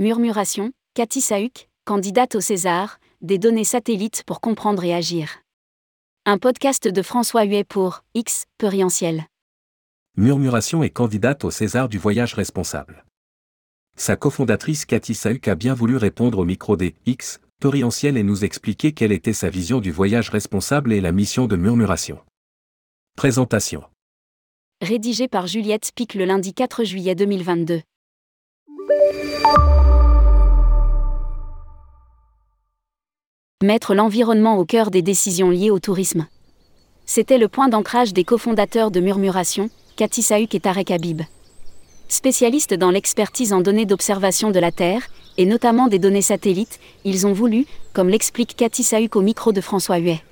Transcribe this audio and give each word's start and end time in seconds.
Murmuration, 0.00 0.72
Cathy 0.94 1.20
Sahuc, 1.20 1.68
candidate 1.84 2.34
au 2.34 2.40
César, 2.40 2.98
des 3.20 3.36
données 3.36 3.64
satellites 3.64 4.22
pour 4.24 4.40
comprendre 4.40 4.82
et 4.82 4.94
agir. 4.94 5.42
Un 6.24 6.38
podcast 6.38 6.88
de 6.88 7.02
François 7.02 7.44
Huet 7.44 7.64
pour 7.64 8.02
X, 8.14 8.46
Perientiel. 8.56 9.26
Murmuration 10.16 10.82
est 10.82 10.88
candidate 10.88 11.44
au 11.44 11.50
César 11.50 11.90
du 11.90 11.98
voyage 11.98 12.32
responsable. 12.32 13.04
Sa 13.94 14.16
cofondatrice 14.16 14.86
Cathy 14.86 15.14
Sahuc 15.14 15.46
a 15.48 15.54
bien 15.54 15.74
voulu 15.74 15.98
répondre 15.98 16.38
au 16.38 16.46
micro 16.46 16.78
des 16.78 16.94
X, 17.04 17.42
Perientiel 17.60 18.16
et 18.16 18.22
nous 18.22 18.42
expliquer 18.42 18.92
quelle 18.92 19.12
était 19.12 19.34
sa 19.34 19.50
vision 19.50 19.82
du 19.82 19.90
voyage 19.90 20.30
responsable 20.30 20.94
et 20.94 21.02
la 21.02 21.12
mission 21.12 21.46
de 21.46 21.56
Murmuration. 21.56 22.18
Présentation. 23.18 23.84
Rédigé 24.80 25.28
par 25.28 25.46
Juliette 25.46 25.92
Pic 25.94 26.14
le 26.14 26.24
lundi 26.24 26.54
4 26.54 26.84
juillet 26.84 27.14
2022. 27.14 27.82
Mettre 33.62 33.94
l'environnement 33.94 34.56
au 34.56 34.64
cœur 34.64 34.90
des 34.90 35.02
décisions 35.02 35.50
liées 35.50 35.70
au 35.70 35.78
tourisme. 35.78 36.26
C'était 37.04 37.36
le 37.36 37.46
point 37.46 37.68
d'ancrage 37.68 38.14
des 38.14 38.24
cofondateurs 38.24 38.90
de 38.90 39.00
Murmuration, 39.00 39.68
Cathy 39.96 40.22
Sahuc 40.22 40.54
et 40.54 40.60
Tarek 40.60 40.90
Habib. 40.90 41.22
Spécialistes 42.08 42.72
dans 42.72 42.90
l'expertise 42.90 43.52
en 43.52 43.60
données 43.60 43.84
d'observation 43.84 44.50
de 44.50 44.58
la 44.58 44.72
Terre, 44.72 45.02
et 45.36 45.44
notamment 45.44 45.88
des 45.88 45.98
données 45.98 46.22
satellites, 46.22 46.80
ils 47.04 47.26
ont 47.26 47.32
voulu, 47.32 47.66
comme 47.92 48.08
l'explique 48.08 48.56
Cathy 48.56 48.82
Sahuc 48.82 49.14
au 49.14 49.20
micro 49.20 49.52
de 49.52 49.60
François 49.60 49.98
Huet. 49.98 50.22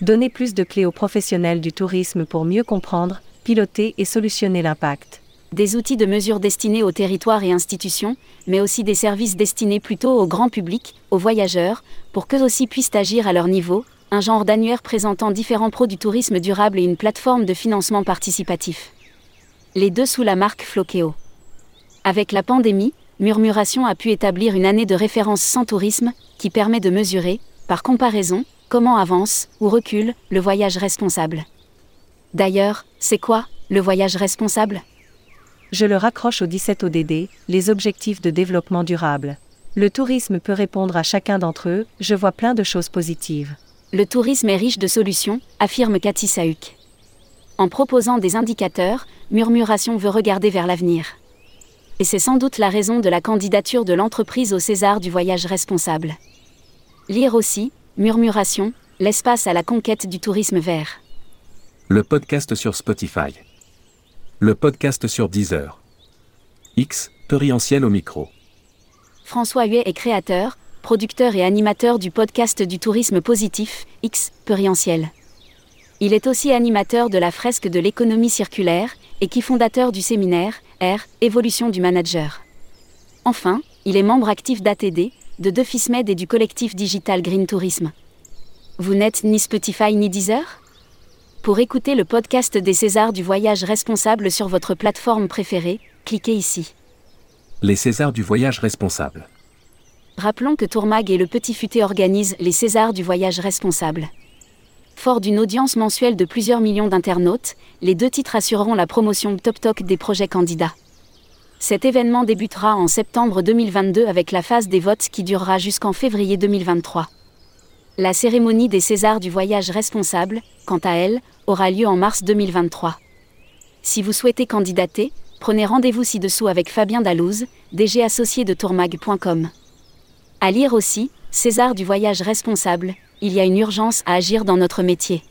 Donner 0.00 0.30
plus 0.30 0.54
de 0.54 0.62
clés 0.62 0.86
aux 0.86 0.92
professionnels 0.92 1.60
du 1.60 1.72
tourisme 1.72 2.24
pour 2.24 2.44
mieux 2.44 2.64
comprendre, 2.64 3.20
piloter 3.42 3.94
et 3.98 4.04
solutionner 4.04 4.62
l'impact. 4.62 5.20
Des 5.52 5.76
outils 5.76 5.96
de 5.96 6.06
mesure 6.06 6.40
destinés 6.40 6.82
aux 6.82 6.92
territoires 6.92 7.44
et 7.44 7.52
institutions, 7.52 8.16
mais 8.46 8.60
aussi 8.60 8.82
des 8.82 8.94
services 8.94 9.36
destinés 9.36 9.80
plutôt 9.80 10.18
au 10.18 10.26
grand 10.26 10.48
public, 10.48 10.94
aux 11.10 11.18
voyageurs, 11.18 11.84
pour 12.12 12.26
qu'eux 12.26 12.42
aussi 12.42 12.66
puissent 12.66 12.94
agir 12.94 13.28
à 13.28 13.32
leur 13.32 13.46
niveau, 13.46 13.84
un 14.10 14.20
genre 14.20 14.44
d'annuaire 14.44 14.82
présentant 14.82 15.30
différents 15.30 15.70
pros 15.70 15.86
du 15.86 15.98
tourisme 15.98 16.40
durable 16.40 16.78
et 16.78 16.84
une 16.84 16.96
plateforme 16.96 17.44
de 17.44 17.54
financement 17.54 18.02
participatif. 18.02 18.92
Les 19.74 19.90
deux 19.90 20.06
sous 20.06 20.22
la 20.22 20.36
marque 20.36 20.62
Floqueo. 20.62 21.14
Avec 22.02 22.32
la 22.32 22.42
pandémie, 22.42 22.92
Murmuration 23.18 23.86
a 23.86 23.94
pu 23.94 24.10
établir 24.10 24.54
une 24.54 24.66
année 24.66 24.86
de 24.86 24.94
référence 24.94 25.42
sans 25.42 25.64
tourisme, 25.64 26.12
qui 26.38 26.50
permet 26.50 26.80
de 26.80 26.90
mesurer, 26.90 27.40
par 27.68 27.82
comparaison, 27.82 28.44
comment 28.68 28.96
avance 28.96 29.48
ou 29.60 29.68
recule 29.68 30.14
le 30.30 30.40
voyage 30.40 30.76
responsable. 30.76 31.44
D'ailleurs, 32.34 32.84
c'est 32.98 33.18
quoi, 33.18 33.46
le 33.70 33.80
voyage 33.80 34.16
responsable? 34.16 34.82
Je 35.72 35.86
le 35.86 35.96
raccroche 35.96 36.42
au 36.42 36.46
17 36.46 36.84
ODD, 36.84 37.28
les 37.48 37.70
objectifs 37.70 38.20
de 38.20 38.30
développement 38.30 38.84
durable. 38.84 39.36
Le 39.74 39.90
tourisme 39.90 40.40
peut 40.40 40.52
répondre 40.52 40.96
à 40.96 41.02
chacun 41.02 41.38
d'entre 41.38 41.68
eux, 41.68 41.86
je 42.00 42.14
vois 42.14 42.32
plein 42.32 42.54
de 42.54 42.62
choses 42.62 42.88
positives. 42.88 43.56
Le 43.92 44.06
tourisme 44.06 44.48
est 44.48 44.56
riche 44.56 44.78
de 44.78 44.86
solutions, 44.86 45.40
affirme 45.58 45.98
Cathy 46.00 46.28
Sahuc. 46.28 46.76
En 47.58 47.68
proposant 47.68 48.18
des 48.18 48.36
indicateurs, 48.36 49.06
Murmuration 49.30 49.96
veut 49.96 50.08
regarder 50.08 50.50
vers 50.50 50.66
l'avenir. 50.66 51.06
Et 51.98 52.04
c'est 52.04 52.18
sans 52.18 52.36
doute 52.36 52.58
la 52.58 52.68
raison 52.68 53.00
de 53.00 53.08
la 53.08 53.20
candidature 53.20 53.84
de 53.84 53.94
l'entreprise 53.94 54.52
au 54.52 54.58
César 54.58 55.00
du 55.00 55.10
voyage 55.10 55.46
responsable. 55.46 56.14
Lire 57.08 57.34
aussi, 57.34 57.72
Murmuration, 57.96 58.72
l'espace 59.00 59.46
à 59.46 59.52
la 59.52 59.62
conquête 59.62 60.06
du 60.06 60.20
tourisme 60.20 60.58
vert. 60.58 61.00
Le 61.88 62.02
podcast 62.02 62.54
sur 62.54 62.74
Spotify. 62.74 63.32
Le 64.38 64.54
podcast 64.54 65.06
sur 65.06 65.30
Deezer. 65.30 65.80
X, 66.76 67.10
Perientiel 67.26 67.86
au 67.86 67.88
micro. 67.88 68.28
François 69.24 69.64
Huet 69.64 69.84
est 69.86 69.94
créateur, 69.94 70.58
producteur 70.82 71.34
et 71.34 71.42
animateur 71.42 71.98
du 71.98 72.10
podcast 72.10 72.62
du 72.62 72.78
tourisme 72.78 73.22
positif, 73.22 73.86
X, 74.02 74.32
Perientiel. 74.44 75.08
Il 76.00 76.12
est 76.12 76.26
aussi 76.26 76.52
animateur 76.52 77.08
de 77.08 77.16
la 77.16 77.30
fresque 77.30 77.66
de 77.66 77.80
l'économie 77.80 78.28
circulaire, 78.28 78.90
et 79.22 79.28
qui 79.28 79.40
fondateur 79.40 79.90
du 79.90 80.02
séminaire, 80.02 80.52
R, 80.82 80.98
Évolution 81.22 81.70
du 81.70 81.80
manager. 81.80 82.42
Enfin, 83.24 83.62
il 83.86 83.96
est 83.96 84.02
membre 84.02 84.28
actif 84.28 84.60
d'ATD, 84.60 85.12
de 85.38 85.50
Defismed 85.50 86.10
et 86.10 86.14
du 86.14 86.26
collectif 86.26 86.76
digital 86.76 87.22
Green 87.22 87.46
Tourisme. 87.46 87.90
Vous 88.78 88.94
n'êtes 88.94 89.24
ni 89.24 89.38
Spotify 89.38 89.94
ni 89.96 90.10
Deezer? 90.10 90.60
Pour 91.46 91.60
écouter 91.60 91.94
le 91.94 92.04
podcast 92.04 92.58
des 92.58 92.72
Césars 92.72 93.12
du 93.12 93.22
voyage 93.22 93.62
responsable 93.62 94.32
sur 94.32 94.48
votre 94.48 94.74
plateforme 94.74 95.28
préférée, 95.28 95.78
cliquez 96.04 96.34
ici. 96.34 96.74
Les 97.62 97.76
Césars 97.76 98.12
du 98.12 98.24
voyage 98.24 98.58
responsable. 98.58 99.28
Rappelons 100.18 100.56
que 100.56 100.64
Tourmag 100.64 101.08
et 101.08 101.16
le 101.16 101.28
Petit 101.28 101.54
Futé 101.54 101.84
organisent 101.84 102.34
les 102.40 102.50
Césars 102.50 102.92
du 102.92 103.04
voyage 103.04 103.38
responsable. 103.38 104.08
Fort 104.96 105.20
d'une 105.20 105.38
audience 105.38 105.76
mensuelle 105.76 106.16
de 106.16 106.24
plusieurs 106.24 106.58
millions 106.58 106.88
d'internautes, 106.88 107.54
les 107.80 107.94
deux 107.94 108.10
titres 108.10 108.34
assureront 108.34 108.74
la 108.74 108.88
promotion 108.88 109.36
top-toc 109.36 109.84
des 109.84 109.96
projets 109.96 110.26
candidats. 110.26 110.74
Cet 111.60 111.84
événement 111.84 112.24
débutera 112.24 112.74
en 112.74 112.88
septembre 112.88 113.42
2022 113.42 114.08
avec 114.08 114.32
la 114.32 114.42
phase 114.42 114.66
des 114.66 114.80
votes 114.80 115.08
qui 115.12 115.22
durera 115.22 115.58
jusqu'en 115.58 115.92
février 115.92 116.38
2023. 116.38 117.06
La 117.98 118.12
cérémonie 118.12 118.68
des 118.68 118.80
Césars 118.80 119.20
du 119.20 119.30
voyage 119.30 119.70
responsable, 119.70 120.42
quant 120.66 120.80
à 120.84 120.90
elle, 120.90 121.22
aura 121.46 121.70
lieu 121.70 121.86
en 121.86 121.96
mars 121.96 122.22
2023. 122.24 122.98
Si 123.80 124.02
vous 124.02 124.12
souhaitez 124.12 124.46
candidater, 124.46 125.12
prenez 125.40 125.64
rendez-vous 125.64 126.04
ci-dessous 126.04 126.46
avec 126.46 126.68
Fabien 126.68 127.00
Dalouse, 127.00 127.46
DG 127.72 128.02
associé 128.02 128.44
de 128.44 128.52
tourmag.com. 128.52 129.48
À 130.42 130.50
lire 130.50 130.74
aussi, 130.74 131.10
César 131.30 131.74
du 131.74 131.86
voyage 131.86 132.20
responsable, 132.20 132.94
il 133.22 133.32
y 133.32 133.40
a 133.40 133.44
une 133.44 133.56
urgence 133.56 134.02
à 134.04 134.16
agir 134.16 134.44
dans 134.44 134.58
notre 134.58 134.82
métier. 134.82 135.22